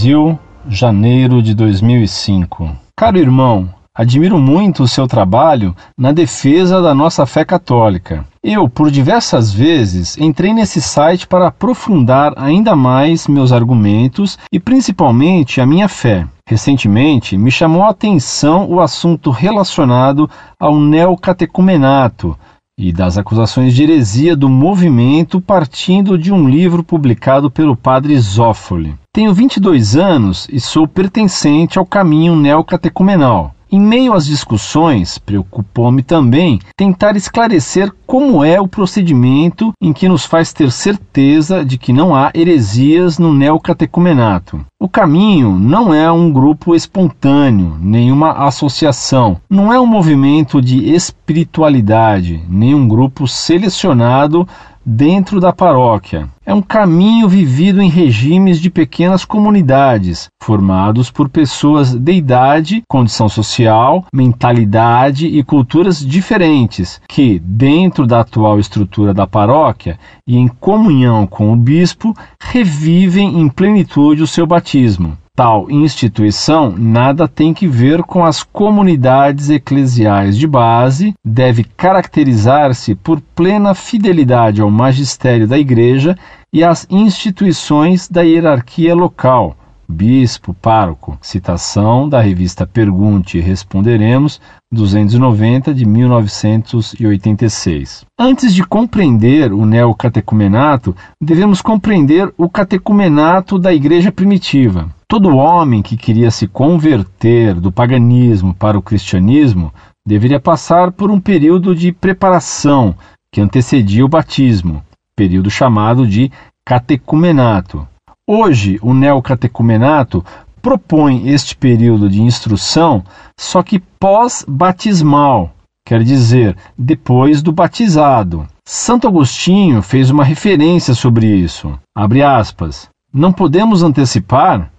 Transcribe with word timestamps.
Brasil, 0.00 0.38
janeiro 0.66 1.42
de 1.42 1.52
2005. 1.52 2.70
Caro 2.96 3.18
irmão, 3.18 3.68
admiro 3.94 4.38
muito 4.38 4.82
o 4.82 4.88
seu 4.88 5.06
trabalho 5.06 5.76
na 5.94 6.10
defesa 6.10 6.80
da 6.80 6.94
nossa 6.94 7.26
fé 7.26 7.44
católica. 7.44 8.24
Eu, 8.42 8.66
por 8.66 8.90
diversas 8.90 9.52
vezes, 9.52 10.16
entrei 10.16 10.54
nesse 10.54 10.80
site 10.80 11.26
para 11.26 11.48
aprofundar 11.48 12.32
ainda 12.34 12.74
mais 12.74 13.28
meus 13.28 13.52
argumentos 13.52 14.38
e 14.50 14.58
principalmente 14.58 15.60
a 15.60 15.66
minha 15.66 15.86
fé. 15.86 16.26
Recentemente, 16.48 17.36
me 17.36 17.50
chamou 17.50 17.82
a 17.82 17.90
atenção 17.90 18.70
o 18.70 18.80
assunto 18.80 19.30
relacionado 19.30 20.30
ao 20.58 20.80
neocatecumenato 20.80 22.34
e 22.80 22.92
das 22.92 23.18
acusações 23.18 23.74
de 23.74 23.82
heresia 23.82 24.34
do 24.34 24.48
movimento 24.48 25.38
partindo 25.38 26.16
de 26.16 26.32
um 26.32 26.48
livro 26.48 26.82
publicado 26.82 27.50
pelo 27.50 27.76
padre 27.76 28.18
Zófoli. 28.18 28.94
Tenho 29.12 29.34
22 29.34 29.96
anos 29.96 30.48
e 30.50 30.58
sou 30.58 30.88
pertencente 30.88 31.78
ao 31.78 31.84
caminho 31.84 32.34
neocatecumenal. 32.34 33.54
Em 33.72 33.80
meio 33.80 34.14
às 34.14 34.26
discussões, 34.26 35.16
preocupou-me 35.16 36.02
também 36.02 36.58
tentar 36.76 37.14
esclarecer 37.16 37.92
como 38.04 38.42
é 38.42 38.60
o 38.60 38.66
procedimento 38.66 39.72
em 39.80 39.92
que 39.92 40.08
nos 40.08 40.24
faz 40.24 40.52
ter 40.52 40.72
certeza 40.72 41.64
de 41.64 41.78
que 41.78 41.92
não 41.92 42.12
há 42.12 42.32
heresias 42.34 43.16
no 43.16 43.32
neocatecumenato. 43.32 44.60
O 44.80 44.88
caminho 44.88 45.52
não 45.52 45.94
é 45.94 46.10
um 46.10 46.32
grupo 46.32 46.74
espontâneo, 46.74 47.76
nenhuma 47.80 48.32
associação, 48.44 49.36
não 49.48 49.72
é 49.72 49.78
um 49.78 49.86
movimento 49.86 50.60
de 50.60 50.92
espiritualidade, 50.92 52.42
nem 52.48 52.74
um 52.74 52.88
grupo 52.88 53.28
selecionado 53.28 54.48
dentro 54.92 55.40
da 55.40 55.52
paróquia. 55.52 56.28
É 56.44 56.52
um 56.52 56.60
caminho 56.60 57.28
vivido 57.28 57.80
em 57.80 57.88
regimes 57.88 58.60
de 58.60 58.68
pequenas 58.68 59.24
comunidades, 59.24 60.28
formados 60.42 61.12
por 61.12 61.28
pessoas 61.28 61.94
de 61.94 62.12
idade, 62.12 62.82
condição 62.88 63.28
social, 63.28 64.04
mentalidade 64.12 65.28
e 65.28 65.44
culturas 65.44 66.04
diferentes, 66.04 67.00
que, 67.08 67.38
dentro 67.38 68.04
da 68.04 68.18
atual 68.18 68.58
estrutura 68.58 69.14
da 69.14 69.28
paróquia 69.28 69.96
e 70.26 70.36
em 70.36 70.48
comunhão 70.48 71.24
com 71.24 71.52
o 71.52 71.56
bispo, 71.56 72.12
revivem 72.42 73.40
em 73.40 73.48
plenitude 73.48 74.24
o 74.24 74.26
seu 74.26 74.44
batismo. 74.44 75.16
Tal 75.42 75.70
instituição 75.70 76.74
nada 76.76 77.26
tem 77.26 77.54
que 77.54 77.66
ver 77.66 78.02
com 78.02 78.22
as 78.22 78.42
comunidades 78.42 79.48
eclesiais 79.48 80.36
de 80.36 80.46
base, 80.46 81.14
deve 81.24 81.64
caracterizar-se 81.64 82.94
por 82.94 83.22
plena 83.34 83.72
fidelidade 83.72 84.60
ao 84.60 84.70
magistério 84.70 85.48
da 85.48 85.58
Igreja 85.58 86.14
e 86.52 86.62
às 86.62 86.86
instituições 86.90 88.06
da 88.06 88.20
hierarquia 88.20 88.94
local, 88.94 89.56
bispo, 89.88 90.52
pároco. 90.52 91.16
Citação 91.22 92.06
da 92.06 92.20
revista 92.20 92.66
Pergunte 92.66 93.38
e 93.38 93.40
Responderemos, 93.40 94.42
290 94.70 95.72
de 95.72 95.86
1986. 95.86 98.04
Antes 98.18 98.54
de 98.54 98.62
compreender 98.62 99.54
o 99.54 99.64
neocatecumenato, 99.64 100.94
devemos 101.18 101.62
compreender 101.62 102.30
o 102.36 102.46
catecumenato 102.46 103.58
da 103.58 103.72
igreja 103.72 104.12
primitiva. 104.12 104.99
Todo 105.10 105.36
homem 105.36 105.82
que 105.82 105.96
queria 105.96 106.30
se 106.30 106.46
converter 106.46 107.54
do 107.54 107.72
paganismo 107.72 108.54
para 108.54 108.78
o 108.78 108.82
cristianismo 108.82 109.74
deveria 110.06 110.38
passar 110.38 110.92
por 110.92 111.10
um 111.10 111.18
período 111.18 111.74
de 111.74 111.90
preparação 111.90 112.94
que 113.32 113.40
antecedia 113.40 114.04
o 114.04 114.08
batismo, 114.08 114.84
período 115.16 115.50
chamado 115.50 116.06
de 116.06 116.30
catecumenato. 116.64 117.84
Hoje, 118.24 118.78
o 118.80 118.94
neocatecumenato 118.94 120.24
propõe 120.62 121.28
este 121.28 121.56
período 121.56 122.08
de 122.08 122.22
instrução, 122.22 123.02
só 123.36 123.64
que 123.64 123.80
pós-batismal, 123.98 125.52
quer 125.84 126.04
dizer, 126.04 126.56
depois 126.78 127.42
do 127.42 127.50
batizado. 127.50 128.46
Santo 128.64 129.08
Agostinho 129.08 129.82
fez 129.82 130.08
uma 130.08 130.22
referência 130.22 130.94
sobre 130.94 131.26
isso. 131.26 131.76
Aspas. 131.96 132.88
Não 133.12 133.32
podemos 133.32 133.82
antecipar 133.82 134.70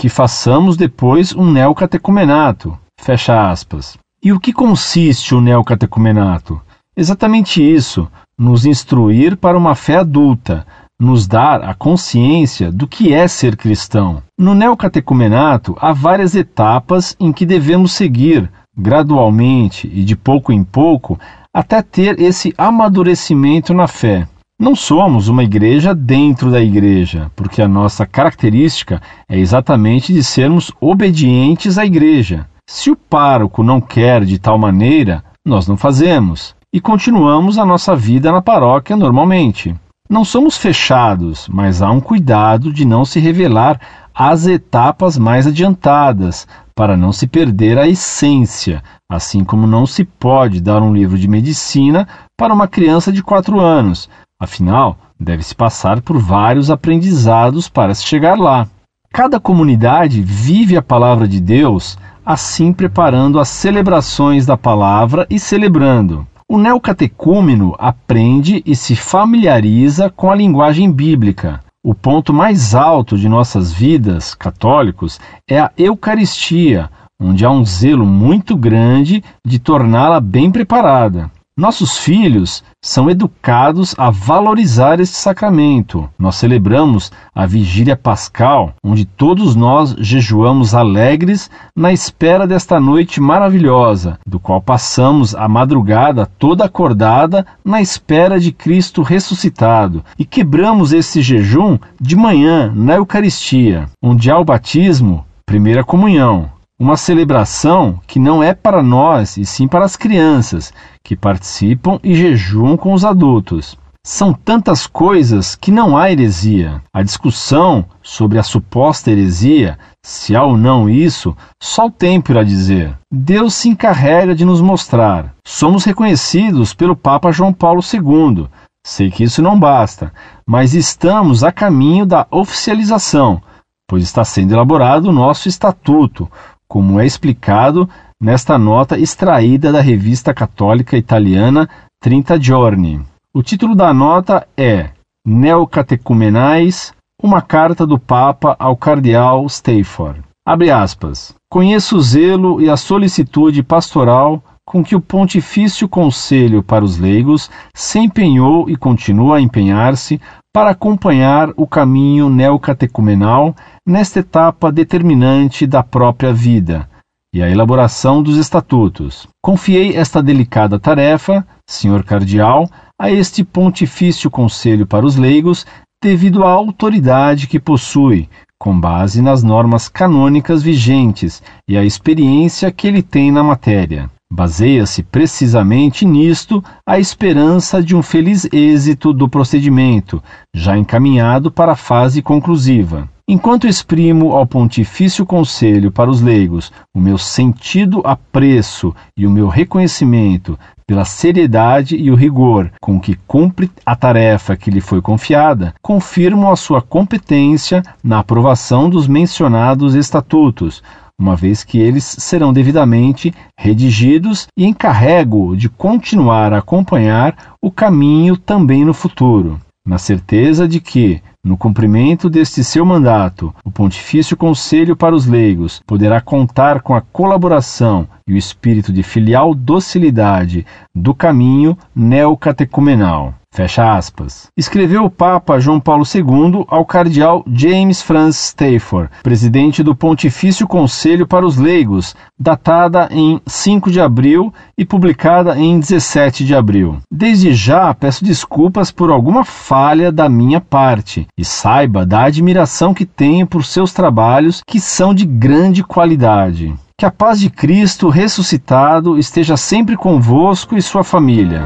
que 0.00 0.08
façamos 0.08 0.78
depois 0.78 1.36
um 1.36 1.52
neocatecumenato. 1.52 2.74
Fecha 2.98 3.50
aspas. 3.50 3.98
E 4.24 4.32
o 4.32 4.40
que 4.40 4.50
consiste 4.50 5.34
o 5.34 5.42
neocatecumenato? 5.42 6.58
Exatamente 6.96 7.62
isso, 7.62 8.08
nos 8.38 8.64
instruir 8.64 9.36
para 9.36 9.58
uma 9.58 9.74
fé 9.74 9.96
adulta, 9.96 10.66
nos 10.98 11.26
dar 11.26 11.62
a 11.62 11.74
consciência 11.74 12.72
do 12.72 12.88
que 12.88 13.12
é 13.12 13.28
ser 13.28 13.56
cristão. 13.58 14.22
No 14.38 14.54
neocatecumenato, 14.54 15.76
há 15.78 15.92
várias 15.92 16.34
etapas 16.34 17.14
em 17.20 17.30
que 17.30 17.44
devemos 17.44 17.92
seguir, 17.92 18.50
gradualmente 18.74 19.86
e 19.86 20.02
de 20.02 20.16
pouco 20.16 20.50
em 20.50 20.64
pouco, 20.64 21.20
até 21.52 21.82
ter 21.82 22.18
esse 22.18 22.54
amadurecimento 22.56 23.74
na 23.74 23.86
fé. 23.86 24.26
Não 24.60 24.76
somos 24.76 25.28
uma 25.28 25.42
igreja 25.42 25.94
dentro 25.94 26.50
da 26.50 26.60
igreja, 26.60 27.30
porque 27.34 27.62
a 27.62 27.66
nossa 27.66 28.04
característica 28.04 29.00
é 29.26 29.38
exatamente 29.38 30.12
de 30.12 30.22
sermos 30.22 30.70
obedientes 30.78 31.78
à 31.78 31.86
igreja. 31.86 32.46
Se 32.68 32.90
o 32.90 32.94
pároco 32.94 33.62
não 33.62 33.80
quer 33.80 34.22
de 34.22 34.38
tal 34.38 34.58
maneira, 34.58 35.24
nós 35.42 35.66
não 35.66 35.78
fazemos 35.78 36.54
e 36.70 36.78
continuamos 36.78 37.56
a 37.56 37.64
nossa 37.64 37.96
vida 37.96 38.30
na 38.30 38.42
paróquia 38.42 38.98
normalmente. 38.98 39.74
Não 40.10 40.26
somos 40.26 40.58
fechados, 40.58 41.48
mas 41.48 41.80
há 41.80 41.90
um 41.90 42.00
cuidado 42.00 42.70
de 42.70 42.84
não 42.84 43.02
se 43.02 43.18
revelar 43.18 43.80
as 44.14 44.46
etapas 44.46 45.16
mais 45.16 45.46
adiantadas, 45.46 46.46
para 46.74 46.98
não 46.98 47.12
se 47.12 47.26
perder 47.26 47.78
a 47.78 47.88
essência, 47.88 48.82
assim 49.10 49.42
como 49.42 49.66
não 49.66 49.86
se 49.86 50.04
pode 50.04 50.60
dar 50.60 50.82
um 50.82 50.92
livro 50.92 51.18
de 51.18 51.28
medicina 51.28 52.06
para 52.36 52.52
uma 52.52 52.68
criança 52.68 53.10
de 53.10 53.22
4 53.22 53.58
anos. 53.58 54.06
Afinal, 54.40 54.96
deve-se 55.18 55.54
passar 55.54 56.00
por 56.00 56.18
vários 56.18 56.70
aprendizados 56.70 57.68
para 57.68 57.94
se 57.94 58.04
chegar 58.04 58.38
lá. 58.38 58.66
Cada 59.12 59.38
comunidade 59.38 60.22
vive 60.22 60.78
a 60.78 60.82
palavra 60.82 61.28
de 61.28 61.38
Deus, 61.38 61.98
assim 62.24 62.72
preparando 62.72 63.38
as 63.38 63.50
celebrações 63.50 64.46
da 64.46 64.56
palavra 64.56 65.26
e 65.28 65.38
celebrando. 65.38 66.26
O 66.48 66.56
neocatecúmeno 66.56 67.76
aprende 67.78 68.62
e 68.64 68.74
se 68.74 68.96
familiariza 68.96 70.08
com 70.08 70.30
a 70.30 70.34
linguagem 70.34 70.90
bíblica. 70.90 71.60
O 71.84 71.94
ponto 71.94 72.32
mais 72.32 72.74
alto 72.74 73.18
de 73.18 73.28
nossas 73.28 73.72
vidas, 73.72 74.34
católicos, 74.34 75.20
é 75.48 75.60
a 75.60 75.70
Eucaristia, 75.76 76.90
onde 77.20 77.44
há 77.44 77.50
um 77.50 77.64
zelo 77.64 78.06
muito 78.06 78.56
grande 78.56 79.22
de 79.44 79.58
torná-la 79.58 80.18
bem 80.18 80.50
preparada. 80.50 81.30
Nossos 81.60 81.98
filhos 81.98 82.64
são 82.80 83.10
educados 83.10 83.94
a 83.98 84.08
valorizar 84.08 84.98
este 84.98 85.14
sacramento. 85.14 86.08
Nós 86.18 86.36
celebramos 86.36 87.12
a 87.34 87.44
Vigília 87.44 87.94
Pascal, 87.94 88.72
onde 88.82 89.04
todos 89.04 89.54
nós 89.54 89.94
jejuamos 89.98 90.74
alegres 90.74 91.50
na 91.76 91.92
espera 91.92 92.46
desta 92.46 92.80
noite 92.80 93.20
maravilhosa, 93.20 94.18
do 94.26 94.40
qual 94.40 94.62
passamos 94.62 95.34
a 95.34 95.46
madrugada 95.46 96.24
toda 96.24 96.64
acordada 96.64 97.44
na 97.62 97.82
espera 97.82 98.40
de 98.40 98.52
Cristo 98.52 99.02
ressuscitado. 99.02 100.02
E 100.18 100.24
quebramos 100.24 100.94
esse 100.94 101.20
jejum 101.20 101.78
de 102.00 102.16
manhã 102.16 102.72
na 102.74 102.94
Eucaristia, 102.94 103.86
onde 104.02 104.30
há 104.30 104.38
o 104.38 104.46
batismo, 104.46 105.26
primeira 105.44 105.84
comunhão, 105.84 106.48
uma 106.80 106.96
celebração 106.96 108.00
que 108.06 108.18
não 108.18 108.42
é 108.42 108.54
para 108.54 108.82
nós, 108.82 109.36
e 109.36 109.44
sim 109.44 109.68
para 109.68 109.84
as 109.84 109.96
crianças, 109.96 110.72
que 111.04 111.14
participam 111.14 112.00
e 112.02 112.14
jejuam 112.14 112.74
com 112.74 112.94
os 112.94 113.04
adultos. 113.04 113.76
São 114.02 114.32
tantas 114.32 114.86
coisas 114.86 115.54
que 115.54 115.70
não 115.70 115.94
há 115.94 116.10
heresia. 116.10 116.80
A 116.90 117.02
discussão 117.02 117.84
sobre 118.02 118.38
a 118.38 118.42
suposta 118.42 119.10
heresia, 119.10 119.78
se 120.02 120.34
há 120.34 120.42
ou 120.42 120.56
não 120.56 120.88
isso, 120.88 121.36
só 121.62 121.84
o 121.84 121.90
tempo 121.90 122.32
irá 122.32 122.42
dizer. 122.42 122.96
Deus 123.12 123.52
se 123.52 123.68
encarrega 123.68 124.34
de 124.34 124.46
nos 124.46 124.62
mostrar. 124.62 125.34
Somos 125.46 125.84
reconhecidos 125.84 126.72
pelo 126.72 126.96
Papa 126.96 127.30
João 127.30 127.52
Paulo 127.52 127.82
II. 127.82 128.48
Sei 128.86 129.10
que 129.10 129.24
isso 129.24 129.42
não 129.42 129.60
basta, 129.60 130.10
mas 130.46 130.72
estamos 130.72 131.44
a 131.44 131.52
caminho 131.52 132.06
da 132.06 132.26
oficialização, 132.30 133.42
pois 133.86 134.02
está 134.02 134.24
sendo 134.24 134.54
elaborado 134.54 135.10
o 135.10 135.12
nosso 135.12 135.46
estatuto, 135.46 136.26
como 136.70 137.00
é 137.00 137.04
explicado 137.04 137.90
nesta 138.22 138.56
nota 138.56 138.96
extraída 138.96 139.72
da 139.72 139.80
revista 139.80 140.32
católica 140.32 140.96
italiana 140.96 141.68
Trinta 142.00 142.40
Giorni. 142.40 143.04
O 143.34 143.42
título 143.42 143.74
da 143.74 143.92
nota 143.92 144.46
é 144.56 144.90
Neocatecumenais, 145.26 146.94
uma 147.20 147.42
carta 147.42 147.84
do 147.84 147.98
Papa 147.98 148.54
ao 148.56 148.76
cardeal 148.76 149.44
Stafford. 149.46 150.22
Abre 150.46 150.70
aspas. 150.70 151.34
Conheço 151.50 151.96
o 151.96 152.00
zelo 152.00 152.60
e 152.60 152.70
a 152.70 152.76
solicitude 152.76 153.64
pastoral 153.64 154.40
com 154.70 154.84
que 154.84 154.94
o 154.94 155.00
Pontifício 155.00 155.88
Conselho 155.88 156.62
para 156.62 156.84
os 156.84 156.96
Leigos 156.96 157.50
se 157.74 157.98
empenhou 157.98 158.70
e 158.70 158.76
continua 158.76 159.38
a 159.38 159.40
empenhar-se 159.40 160.20
para 160.54 160.70
acompanhar 160.70 161.50
o 161.56 161.66
caminho 161.66 162.30
neocatecumenal 162.30 163.52
nesta 163.84 164.20
etapa 164.20 164.70
determinante 164.70 165.66
da 165.66 165.82
própria 165.82 166.32
vida 166.32 166.88
e 167.34 167.42
a 167.42 167.50
elaboração 167.50 168.22
dos 168.22 168.36
estatutos. 168.36 169.26
Confiei 169.42 169.96
esta 169.96 170.22
delicada 170.22 170.78
tarefa, 170.78 171.44
senhor 171.68 172.04
cardeal, 172.04 172.70
a 172.96 173.10
este 173.10 173.42
Pontifício 173.42 174.30
Conselho 174.30 174.86
para 174.86 175.04
os 175.04 175.16
Leigos, 175.16 175.66
devido 176.00 176.44
à 176.44 176.48
autoridade 176.52 177.48
que 177.48 177.58
possui, 177.58 178.28
com 178.56 178.78
base 178.78 179.20
nas 179.20 179.42
normas 179.42 179.88
canônicas 179.88 180.62
vigentes 180.62 181.42
e 181.66 181.76
a 181.76 181.84
experiência 181.84 182.70
que 182.70 182.86
ele 182.86 183.02
tem 183.02 183.32
na 183.32 183.42
matéria. 183.42 184.08
Baseia-se 184.32 185.02
precisamente 185.02 186.06
nisto 186.06 186.62
a 186.86 187.00
esperança 187.00 187.82
de 187.82 187.96
um 187.96 188.02
feliz 188.02 188.48
êxito 188.52 189.12
do 189.12 189.28
procedimento, 189.28 190.22
já 190.54 190.78
encaminhado 190.78 191.50
para 191.50 191.72
a 191.72 191.76
fase 191.76 192.22
conclusiva. 192.22 193.08
Enquanto 193.26 193.66
exprimo 193.66 194.32
ao 194.32 194.46
Pontifício 194.46 195.26
Conselho 195.26 195.90
para 195.90 196.10
os 196.10 196.20
leigos 196.20 196.72
o 196.94 197.00
meu 197.00 197.18
sentido 197.18 198.02
apreço 198.04 198.94
e 199.16 199.26
o 199.26 199.30
meu 199.30 199.48
reconhecimento 199.48 200.58
pela 200.86 201.04
seriedade 201.04 201.96
e 201.96 202.10
o 202.10 202.16
rigor 202.16 202.72
com 202.80 203.00
que 203.00 203.16
cumpre 203.26 203.70
a 203.86 203.94
tarefa 203.94 204.56
que 204.56 204.70
lhe 204.70 204.80
foi 204.80 205.00
confiada, 205.00 205.72
confirmo 205.80 206.50
a 206.50 206.56
sua 206.56 206.82
competência 206.82 207.82
na 208.02 208.18
aprovação 208.18 208.90
dos 208.90 209.06
mencionados 209.06 209.94
estatutos, 209.94 210.82
uma 211.20 211.36
vez 211.36 211.62
que 211.62 211.78
eles 211.78 212.16
serão 212.18 212.50
devidamente 212.50 213.32
redigidos 213.56 214.48
e 214.56 214.64
encarrego 214.64 215.54
de 215.54 215.68
continuar 215.68 216.54
a 216.54 216.58
acompanhar 216.58 217.54
o 217.62 217.70
caminho 217.70 218.38
também 218.38 218.86
no 218.86 218.94
futuro, 218.94 219.60
na 219.86 219.98
certeza 219.98 220.66
de 220.66 220.80
que, 220.80 221.20
no 221.42 221.56
cumprimento 221.56 222.28
deste 222.28 222.62
seu 222.62 222.84
mandato, 222.84 223.54
o 223.64 223.70
Pontifício 223.70 224.36
Conselho 224.36 224.94
para 224.94 225.14
os 225.14 225.26
Leigos 225.26 225.80
poderá 225.86 226.20
contar 226.20 226.82
com 226.82 226.94
a 226.94 227.00
colaboração 227.00 228.06
e 228.26 228.34
o 228.34 228.36
espírito 228.36 228.92
de 228.92 229.02
filial 229.02 229.54
docilidade 229.54 230.66
do 230.94 231.14
caminho 231.14 231.76
neocatecumenal. 231.96 233.34
Fecha 233.52 233.96
aspas. 233.96 234.46
Escreveu 234.56 235.04
o 235.04 235.10
Papa 235.10 235.58
João 235.58 235.80
Paulo 235.80 236.04
II 236.04 236.64
ao 236.68 236.86
cardeal 236.86 237.44
James 237.52 238.00
Francis 238.00 238.44
Stafford, 238.44 239.10
presidente 239.24 239.82
do 239.82 239.92
Pontifício 239.92 240.68
Conselho 240.68 241.26
para 241.26 241.44
os 241.44 241.56
Leigos, 241.56 242.14
datada 242.38 243.08
em 243.10 243.40
5 243.44 243.90
de 243.90 244.00
abril 244.00 244.54
e 244.78 244.84
publicada 244.84 245.58
em 245.58 245.80
17 245.80 246.44
de 246.44 246.54
abril. 246.54 246.98
Desde 247.12 247.52
já 247.52 247.92
peço 247.92 248.24
desculpas 248.24 248.92
por 248.92 249.10
alguma 249.10 249.44
falha 249.44 250.12
da 250.12 250.28
minha 250.28 250.60
parte 250.60 251.26
e 251.40 251.44
saiba 251.44 252.04
da 252.04 252.24
admiração 252.24 252.92
que 252.92 253.06
tenho 253.06 253.46
por 253.46 253.64
seus 253.64 253.94
trabalhos, 253.94 254.62
que 254.66 254.78
são 254.78 255.14
de 255.14 255.24
grande 255.24 255.82
qualidade. 255.82 256.74
Que 256.98 257.06
a 257.06 257.10
paz 257.10 257.40
de 257.40 257.48
Cristo 257.48 258.10
ressuscitado 258.10 259.18
esteja 259.18 259.56
sempre 259.56 259.96
convosco 259.96 260.76
e 260.76 260.82
sua 260.82 261.02
família. 261.02 261.62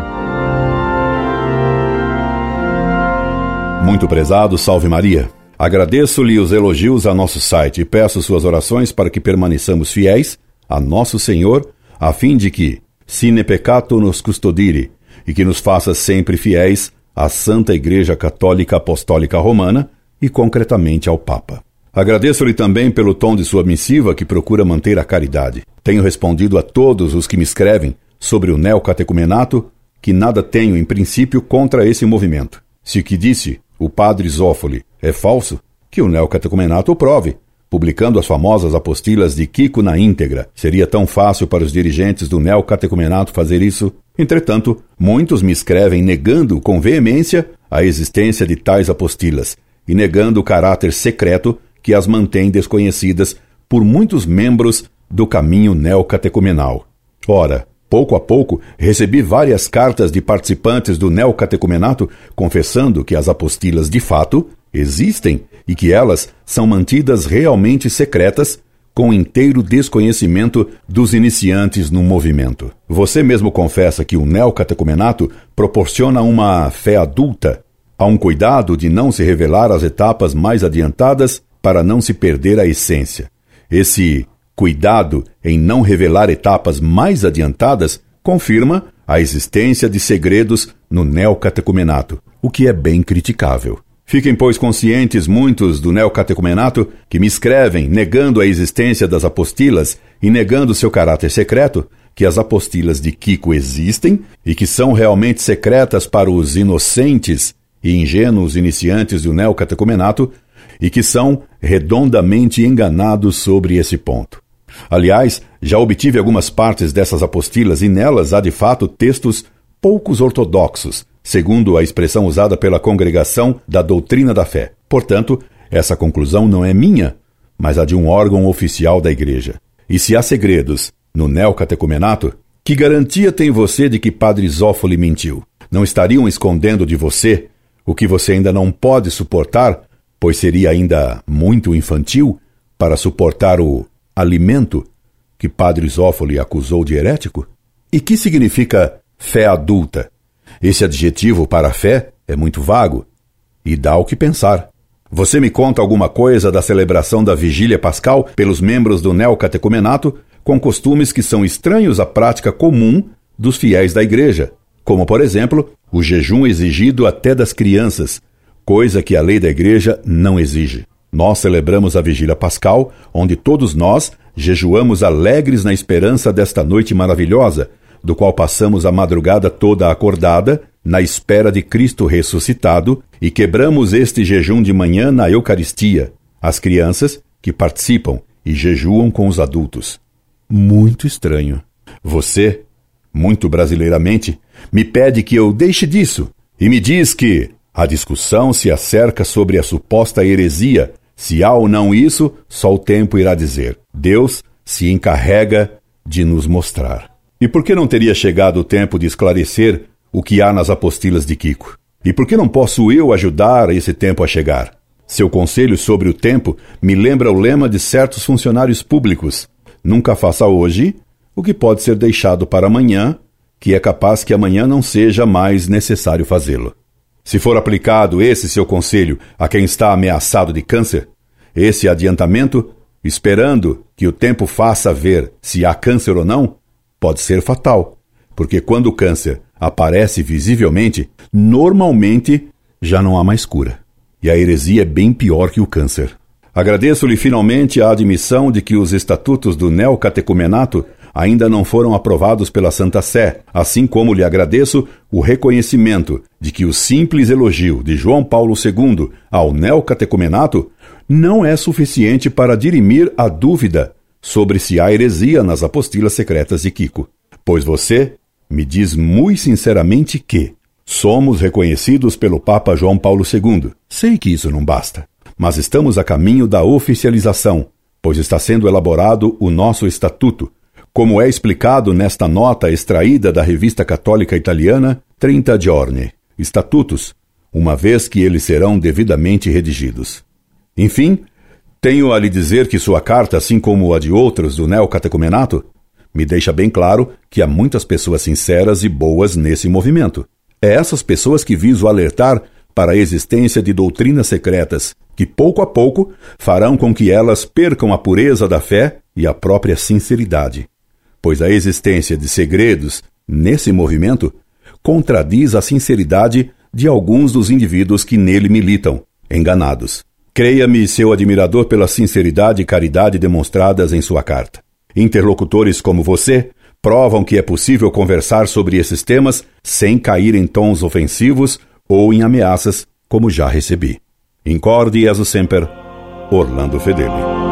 Muito 3.83 4.07
prezado, 4.07 4.57
salve 4.57 4.89
Maria. 4.89 5.29
Agradeço-lhe 5.59 6.39
os 6.39 6.53
elogios 6.53 7.05
a 7.05 7.13
nosso 7.13 7.41
site 7.41 7.81
e 7.81 7.85
peço 7.85 8.23
suas 8.23 8.45
orações 8.45 8.93
para 8.93 9.11
que 9.11 9.21
permaneçamos 9.21 9.93
fiéis 9.93 10.39
a 10.69 10.79
nosso 10.79 11.19
Senhor, 11.19 11.69
a 11.99 12.13
fim 12.13 12.37
de 12.37 12.49
que, 12.49 12.81
sine 13.05 13.43
peccato 13.43 14.01
nos 14.01 14.21
custodire, 14.21 14.93
e 15.27 15.35
que 15.35 15.45
nos 15.45 15.59
faça 15.59 15.95
sempre 15.95 16.37
fiéis 16.37 16.93
à 17.15 17.29
Santa 17.29 17.75
Igreja 17.75 18.17
Católica 18.17 18.77
Apostólica 18.77 19.39
Romana 19.39 19.91
e 20.21 20.29
concretamente 20.29 21.09
ao 21.09 21.19
Papa. 21.19 21.63
Agradeço-lhe 21.93 22.53
também 22.53 22.91
pelo 22.91 23.15
tom 23.15 23.37
de 23.37 23.45
sua 23.45 23.63
missiva 23.63 24.15
que 24.15 24.25
procura 24.25 24.65
manter 24.65 24.99
a 24.99 25.05
caridade. 25.05 25.63
Tenho 25.83 26.03
respondido 26.03 26.59
a 26.59 26.63
todos 26.63 27.15
os 27.15 27.27
que 27.27 27.37
me 27.37 27.45
escrevem 27.45 27.95
sobre 28.19 28.51
o 28.51 28.59
neocatecumenato 28.59 29.71
que 30.03 30.13
nada 30.13 30.43
tenho 30.43 30.77
em 30.77 30.85
princípio 30.85 31.41
contra 31.41 31.87
esse 31.89 32.05
movimento. 32.05 32.63
Se 32.83 32.99
o 32.99 33.05
que 33.05 33.17
disse 33.17 33.61
o 33.79 33.89
padre 33.89 34.29
Zófoli 34.29 34.85
é 35.01 35.13
falso, 35.13 35.61
que 35.91 36.03
o 36.03 36.09
neocatecumenato 36.09 36.91
o 36.91 36.97
prove, 36.97 37.37
publicando 37.75 38.21
as 38.21 38.27
famosas 38.27 38.73
apostilas 38.73 39.35
de 39.35 39.49
Kiko 39.49 39.83
na 39.83 39.99
íntegra. 39.99 40.49
Seria 40.55 40.87
tão 40.87 41.09
fácil 41.09 41.45
para 41.45 41.65
os 41.65 41.73
dirigentes 41.73 42.29
do 42.29 42.39
neocatecumenato 42.39 43.33
fazer 43.33 43.61
isso? 43.63 43.93
Entretanto, 44.17 44.81
muitos 44.97 45.43
me 45.43 45.51
escrevem 45.51 46.01
negando 46.01 46.61
com 46.61 46.81
veemência 46.81 47.51
a 47.69 47.83
existência 47.83 48.47
de 48.47 48.55
tais 48.55 48.89
apostilas 48.89 49.57
e 49.89 49.93
negando 49.93 50.39
o 50.39 50.45
caráter 50.45 50.93
secreto 50.93 51.59
que 51.83 51.93
as 51.93 52.07
mantém 52.07 52.49
desconhecidas 52.49 53.35
por 53.69 53.83
muitos 53.85 54.25
membros 54.25 54.85
do 55.11 55.27
caminho 55.27 55.75
neocatecumenal. 55.75 56.87
Ora, 57.27 57.67
Pouco 57.87 58.17
a 58.17 58.21
pouco, 58.21 58.61
recebi 58.77 59.23
várias 59.23 59.69
cartas 59.69 60.11
de 60.11 60.21
participantes 60.21 60.99
do 60.99 61.11
neocatecumenato 61.11 62.11
confessando 62.35 63.05
que 63.05 63.15
as 63.15 63.29
apostilas 63.29 63.89
de 63.89 64.01
fato 64.01 64.49
existem 64.75 65.45
e 65.67 65.75
que 65.75 65.93
elas 65.93 66.29
são 66.45 66.67
mantidas 66.67 67.25
realmente 67.25 67.89
secretas 67.89 68.59
com 68.95 69.13
inteiro 69.13 69.63
desconhecimento 69.63 70.69
dos 70.89 71.15
iniciantes 71.15 71.91
no 71.91 72.03
movimento. 72.03 72.71
Você 72.89 73.23
mesmo 73.23 73.51
confessa 73.51 74.05
que 74.05 74.17
o 74.17 74.27
neocatecumenato 74.27 75.31
proporciona 75.57 76.23
uma 76.23 76.71
fé 76.71 76.97
adulta, 76.97 77.65
há 77.99 78.05
um 78.05 78.17
cuidado 78.17 78.77
de 78.77 78.89
não 78.89 79.11
se 79.11 79.25
revelar 79.25 79.73
as 79.73 79.83
etapas 79.83 80.33
mais 80.35 80.63
adiantadas 80.63 81.43
para 81.61 81.83
não 81.83 82.01
se 82.01 82.15
perder 82.15 82.61
a 82.61 82.67
essência. 82.67 83.31
Esse 83.71 84.27
cuidado 84.55 85.25
em 85.43 85.59
não 85.59 85.81
revelar 85.81 86.31
etapas 86.31 86.79
mais 86.79 87.25
adiantadas 87.25 88.01
confirma 88.23 88.85
a 89.07 89.21
existência 89.21 89.89
de 89.89 89.99
segredos 89.99 90.69
no 90.89 91.05
neocatecumenato, 91.05 92.23
o 92.41 92.49
que 92.49 92.69
é 92.69 92.73
bem 92.73 93.03
criticável. 93.03 93.81
Fiquem, 94.07 94.35
pois, 94.35 94.59
conscientes 94.59 95.27
muitos 95.27 95.81
do 95.81 95.91
neocatecumenato 95.91 96.89
que 97.09 97.19
me 97.19 97.27
escrevem 97.27 97.89
negando 97.89 98.41
a 98.41 98.47
existência 98.47 99.09
das 99.09 99.25
apostilas 99.25 99.99
e 100.23 100.31
negando 100.31 100.75
seu 100.75 100.91
caráter 100.91 101.31
secreto, 101.31 101.89
que 102.15 102.25
as 102.25 102.39
apostilas 102.39 103.01
de 103.01 103.11
Kiko 103.11 103.53
existem 103.55 104.21
e 104.45 104.55
que 104.55 104.67
são 104.67 104.93
realmente 104.93 105.43
secretas 105.43 106.07
para 106.07 106.31
os 106.31 106.55
inocentes 106.57 107.55
e 107.83 107.97
ingênuos 107.97 108.57
iniciantes 108.57 109.23
do 109.23 109.33
neocatecumenato 109.33 110.31
e 110.81 110.91
que 110.91 111.03
são 111.03 111.43
redondamente 111.61 112.63
enganados 112.63 113.37
sobre 113.37 113.77
esse 113.77 113.97
ponto. 113.97 114.43
Aliás, 114.91 115.43
já 115.63 115.79
obtive 115.79 116.19
algumas 116.19 116.51
partes 116.51 116.93
dessas 116.93 117.23
apostilas 117.23 117.83
e 117.83 117.89
nelas 117.89 118.33
há 118.33 118.41
de 118.41 118.51
fato 118.51 118.87
textos 118.87 119.45
poucos 119.81 120.21
ortodoxos, 120.21 121.07
segundo 121.25 121.79
a 121.79 121.83
expressão 121.83 122.27
usada 122.27 122.55
pela 122.55 122.79
congregação 122.79 123.59
da 123.67 123.81
doutrina 123.81 124.35
da 124.35 124.45
fé. 124.45 124.73
Portanto, 124.89 125.43
essa 125.71 125.97
conclusão 125.97 126.47
não 126.47 126.63
é 126.63 126.75
minha, 126.75 127.17
mas 127.59 127.79
a 127.79 127.85
de 127.87 127.97
um 127.97 128.07
órgão 128.07 128.47
oficial 128.47 129.01
da 129.01 129.11
Igreja. 129.11 129.55
E 129.89 129.99
se 129.99 130.15
há 130.15 130.23
segredos 130.23 130.93
no 131.15 131.27
neocatecumenato, 131.27 132.35
que 132.63 132.75
garantia 132.75 133.33
tem 133.33 133.51
você 133.51 133.89
de 133.89 133.99
que 133.99 134.13
Padre 134.13 134.47
Zófoli 134.49 134.97
mentiu? 134.97 135.43
Não 135.71 135.83
estariam 135.83 136.29
escondendo 136.29 136.87
de 136.87 136.95
você 136.95 137.49
o 137.85 137.95
que 137.95 138.07
você 138.07 138.33
ainda 138.33 138.53
não 138.53 138.71
pode 138.71 139.11
suportar, 139.11 139.83
pois 140.21 140.37
seria 140.37 140.71
ainda 140.71 141.23
muito 141.27 141.75
infantil 141.75 142.39
para 142.79 142.97
suportar 142.97 143.61
o 143.61 143.87
alimento 144.15 144.87
que 145.39 145.49
Padre 145.49 145.89
Zófoli 145.89 146.39
acusou 146.39 146.85
de 146.85 146.95
herético? 146.95 147.47
E 147.93 148.01
que 148.01 148.17
significa 148.17 149.01
fé 149.19 149.47
adulta? 149.47 150.11
Esse 150.65 150.83
adjetivo 150.83 151.47
para 151.47 151.75
fé 151.75 152.09
é 152.27 152.35
muito 152.35 152.63
vago 152.63 153.05
e 153.63 153.77
dá 153.77 153.99
o 153.99 154.05
que 154.07 154.17
pensar. 154.17 154.71
Você 155.11 155.39
me 155.39 155.51
conta 155.51 155.83
alguma 155.83 156.09
coisa 156.09 156.51
da 156.51 156.63
celebração 156.63 157.23
da 157.23 157.35
vigília 157.35 157.79
pascal 157.79 158.31
pelos 158.35 158.63
membros 158.63 159.03
do 159.03 159.13
neocatecumenato 159.13 160.19
com 160.43 160.59
costumes 160.59 161.13
que 161.13 161.23
são 161.23 161.45
estranhos 161.45 162.01
à 162.01 162.07
prática 162.07 162.51
comum 162.51 163.05
dos 163.39 163.59
fiéis 163.59 163.93
da 163.93 164.03
igreja, 164.03 164.55
como, 164.83 165.05
por 165.05 165.21
exemplo, 165.21 165.69
o 165.93 166.03
jejum 166.03 166.47
exigido 166.47 167.07
até 167.07 167.35
das 167.35 167.53
crianças, 167.53 168.23
coisa 168.65 169.03
que 169.03 169.15
a 169.15 169.21
lei 169.21 169.39
da 169.39 169.51
igreja 169.51 170.01
não 170.03 170.41
exige. 170.41 170.87
Nós 171.13 171.41
celebramos 171.41 171.95
a 171.95 172.01
vigília 172.01 172.35
pascal, 172.35 172.91
onde 173.13 173.37
todos 173.37 173.75
nós 173.75 174.13
jejuamos 174.35 175.03
alegres 175.03 175.63
na 175.63 175.75
esperança 175.75 176.33
desta 176.33 176.65
noite 176.65 176.95
maravilhosa, 176.95 177.69
do 178.05 178.15
qual 178.15 178.33
passamos 178.35 178.85
a 178.85 178.93
madrugada 178.93 179.49
toda 179.49 179.91
acordada, 179.91 180.63
na 180.85 181.01
espera 181.01 181.51
de 181.51 181.63
Cristo 181.63 182.05
ressuscitado, 182.05 183.03
e 183.21 183.31
quebramos 183.31 183.95
este 183.95 184.23
jejum 184.23 184.63
de 184.63 184.73
manhã 184.73 185.11
na 185.11 185.31
Eucaristia, 185.31 186.13
as 186.41 186.61
crianças 186.61 187.19
que 187.41 187.53
participam 187.53 188.21
e 188.45 188.55
jejuam 188.55 189.11
com 189.11 189.27
os 189.27 189.41
adultos. 189.41 189.99
Muito 190.49 191.07
estranho. 191.07 191.63
Você, 192.03 192.61
muito 193.13 193.49
brasileiramente, 193.49 194.39
me 194.71 194.85
pede 194.85 195.23
que 195.23 195.35
eu 195.37 195.53
deixe 195.53 195.87
disso 195.87 196.29
e 196.61 196.69
me 196.69 196.79
diz 196.79 197.15
que 197.15 197.51
A 197.77 197.87
discussão 197.87 198.53
se 198.53 198.71
acerca 198.71 199.25
sobre 199.25 199.59
a 199.59 199.63
suposta 199.65 200.25
heresia. 200.25 200.93
Se 201.17 201.43
há 201.43 201.53
ou 201.53 201.67
não 201.67 201.93
isso, 201.93 202.33
só 202.49 202.73
o 202.73 202.79
tempo 202.79 203.19
irá 203.19 203.35
dizer. 203.35 203.77
Deus 203.93 204.45
se 204.65 204.93
encarrega 204.93 205.73
de 206.07 206.25
nos 206.25 206.47
mostrar. 206.47 207.14
E 207.45 207.49
por 207.49 207.63
que 207.63 207.75
não 207.75 207.87
teria 207.87 208.15
chegado 208.15 208.61
o 208.61 208.65
tempo 208.65 208.99
de 208.99 209.05
esclarecer 209.05 209.83
o 210.11 210.23
que 210.23 210.41
há 210.41 210.51
nas 210.51 210.71
apostilas 210.71 211.27
de 211.27 211.37
Kiko? 211.37 211.79
E 212.03 212.11
por 212.11 212.27
que 212.27 212.39
não 212.39 212.49
posso 212.49 212.91
eu 212.91 213.13
ajudar 213.13 213.69
esse 213.69 213.93
tempo 213.93 214.25
a 214.25 214.27
chegar? 214.27 214.75
Seu 215.07 215.29
conselho 215.29 215.77
sobre 215.77 216.09
o 216.09 216.15
tempo 216.15 216.57
me 216.81 216.95
lembra 216.95 217.31
o 217.31 217.39
lema 217.39 217.69
de 217.69 217.79
certos 217.79 218.25
funcionários 218.25 218.83
públicos: 218.83 219.47
nunca 219.85 220.17
faça 220.17 220.47
hoje 220.47 220.97
o 221.37 221.43
que 221.43 221.53
pode 221.53 221.83
ser 221.83 221.97
deixado 221.97 222.47
para 222.47 222.67
amanhã, 222.67 223.19
que 223.61 223.75
é 223.75 223.79
capaz 223.79 224.25
que 224.25 224.33
amanhã 224.33 224.67
não 224.67 224.81
seja 224.81 225.27
mais 225.27 225.69
necessário 225.69 226.25
fazê-lo. 226.25 226.75
Se 227.23 227.39
for 227.39 227.59
aplicado 227.59 228.23
esse 228.23 228.49
seu 228.49 228.65
conselho 228.65 229.19
a 229.39 229.49
quem 229.49 229.65
está 229.65 229.93
ameaçado 229.93 230.51
de 230.51 230.63
câncer, 230.63 231.11
esse 231.55 231.91
adiantamento, 231.91 232.71
esperando 233.05 233.85
que 233.95 234.07
o 234.07 234.13
tempo 234.13 234.47
faça 234.47 234.95
ver 234.95 235.31
se 235.43 235.63
há 235.67 235.75
câncer 235.75 236.17
ou 236.17 236.25
não, 236.25 236.57
pode 237.05 237.21
ser 237.21 237.43
fatal, 237.43 237.99
porque 238.35 238.63
quando 238.63 238.87
o 238.87 238.93
câncer 238.93 239.43
aparece 239.61 240.23
visivelmente, 240.23 241.11
normalmente 241.31 242.49
já 242.81 243.03
não 243.03 243.19
há 243.19 243.23
mais 243.23 243.45
cura. 243.45 243.79
E 244.23 244.31
a 244.31 244.39
heresia 244.39 244.81
é 244.81 244.85
bem 244.87 245.13
pior 245.13 245.51
que 245.51 245.61
o 245.61 245.67
câncer. 245.67 246.17
Agradeço-lhe 246.55 247.15
finalmente 247.19 247.83
a 247.83 247.91
admissão 247.91 248.51
de 248.51 248.63
que 248.63 248.75
os 248.75 248.95
estatutos 248.95 249.55
do 249.55 249.71
neocatecumenato 249.71 250.87
ainda 251.15 251.47
não 251.47 251.63
foram 251.63 251.95
aprovados 251.95 252.49
pela 252.49 252.71
Santa 252.71 253.03
Sé, 253.03 253.41
assim 253.53 253.87
como 253.87 254.15
lhe 254.15 254.25
agradeço 254.25 254.89
o 255.13 255.21
reconhecimento 255.21 256.23
de 256.41 256.51
que 256.51 256.65
o 256.65 256.73
simples 256.73 257.29
elogio 257.29 257.85
de 257.85 257.97
João 257.97 258.25
Paulo 258.25 258.55
II 258.57 259.11
ao 259.31 259.53
neocatecumenato 259.53 260.71
não 261.07 261.45
é 261.45 261.55
suficiente 261.55 262.31
para 262.31 262.57
dirimir 262.57 263.13
a 263.15 263.29
dúvida 263.29 263.93
sobre 264.25 264.59
se 264.59 264.81
há 264.81 264.91
heresia 264.91 265.43
nas 265.43 265.63
apostilas 265.63 266.15
secretas 266.15 266.63
de 266.63 266.71
Kiko. 266.71 267.07
Pois 267.45 267.63
você 267.63 268.15
me 268.49 268.65
diz 268.65 268.95
muito 268.95 269.43
sinceramente 269.43 270.19
que 270.19 270.55
somos 270.83 271.43
reconhecidos 271.43 272.17
pelo 272.17 272.41
Papa 272.41 272.75
João 272.75 272.97
Paulo 272.97 273.23
II. 273.31 273.73
Sei 273.87 274.17
que 274.17 274.33
isso 274.33 274.51
não 274.51 274.65
basta, 274.65 275.07
mas 275.37 275.59
estamos 275.59 275.99
a 275.99 276.05
caminho 276.05 276.47
da 276.47 276.65
oficialização, 276.65 277.67
pois 278.01 278.17
está 278.17 278.39
sendo 278.39 278.67
elaborado 278.67 279.37
o 279.39 279.51
nosso 279.51 279.87
estatuto, 279.87 280.51
como 280.91 281.21
é 281.21 281.29
explicado 281.29 281.93
nesta 281.93 282.27
nota 282.27 282.73
extraída 282.73 283.31
da 283.31 283.43
revista 283.43 283.85
católica 283.85 284.35
italiana 284.35 285.03
30 285.19 285.61
Giorni, 285.61 286.13
Estatutos, 286.39 287.15
uma 287.53 287.77
vez 287.77 288.09
que 288.09 288.23
eles 288.23 288.43
serão 288.43 288.79
devidamente 288.79 289.51
redigidos. 289.51 290.25
Enfim, 290.77 291.19
tenho 291.85 292.13
a 292.13 292.19
lhe 292.19 292.31
dizer 292.31 292.69
que 292.69 292.79
sua 292.79 293.01
carta, 293.01 293.37
assim 293.37 293.61
como 293.61 293.93
a 293.93 293.99
de 293.99 294.11
outros 294.11 294.57
do 294.57 294.67
neocatecumenato, 294.67 295.65
me 296.15 296.25
deixa 296.25 296.53
bem 296.53 296.71
claro 296.71 297.11
que 297.29 297.43
há 297.43 297.47
muitas 297.47 297.85
pessoas 297.85 298.23
sinceras 298.23 298.83
e 298.83 298.89
boas 298.89 299.37
nesse 299.37 299.69
movimento. 299.69 300.27
É 300.63 300.73
essas 300.73 301.03
pessoas 301.03 301.45
que 301.45 301.55
viso 301.55 301.87
alertar 301.87 302.43
para 302.75 302.93
a 302.93 302.97
existência 302.97 303.63
de 303.63 303.73
doutrinas 303.73 304.27
secretas 304.27 304.95
que, 305.15 305.27
pouco 305.27 305.61
a 305.61 305.67
pouco, 305.67 306.13
farão 306.39 306.77
com 306.77 306.95
que 306.95 307.11
elas 307.11 307.45
percam 307.45 307.93
a 307.93 307.99
pureza 307.99 308.49
da 308.49 308.61
fé 308.61 309.01
e 309.15 309.27
a 309.27 309.35
própria 309.35 309.77
sinceridade 309.77 310.69
pois 311.25 311.41
a 311.41 311.49
existência 311.49 312.19
de 312.19 312.29
segredos 312.29 313.03
nesse 313.27 313.73
movimento 313.73 314.31
contradiz 314.83 315.55
a 315.55 315.63
sinceridade 315.63 316.51
de 316.71 316.87
alguns 316.87 317.33
dos 317.33 317.49
indivíduos 317.49 318.05
que 318.05 318.19
nele 318.19 318.51
militam, 318.51 319.03
enganados. 319.31 320.05
Creia-me, 320.35 320.89
seu 320.89 321.13
admirador, 321.13 321.67
pela 321.67 321.87
sinceridade 321.87 322.61
e 322.61 322.65
caridade 322.65 323.21
demonstradas 323.21 323.93
em 323.93 324.01
sua 324.01 324.21
carta. 324.21 324.61
Interlocutores 324.97 325.81
como 325.81 326.03
você 326.03 326.51
provam 326.83 327.23
que 327.23 327.39
é 327.39 327.43
possível 327.43 327.89
conversar 327.89 328.49
sobre 328.49 328.77
esses 328.77 329.05
temas 329.05 329.45
sem 329.63 329.97
cair 329.97 330.35
em 330.35 330.45
tons 330.45 330.83
ofensivos 330.83 331.61
ou 331.89 332.13
em 332.13 332.23
ameaças, 332.23 332.85
como 333.09 333.31
já 333.31 333.47
recebi. 333.47 334.01
Incorde 334.45 335.07
e 335.07 335.25
sempre, 335.25 335.69
Orlando 336.33 336.81
Fedeli. 336.81 337.44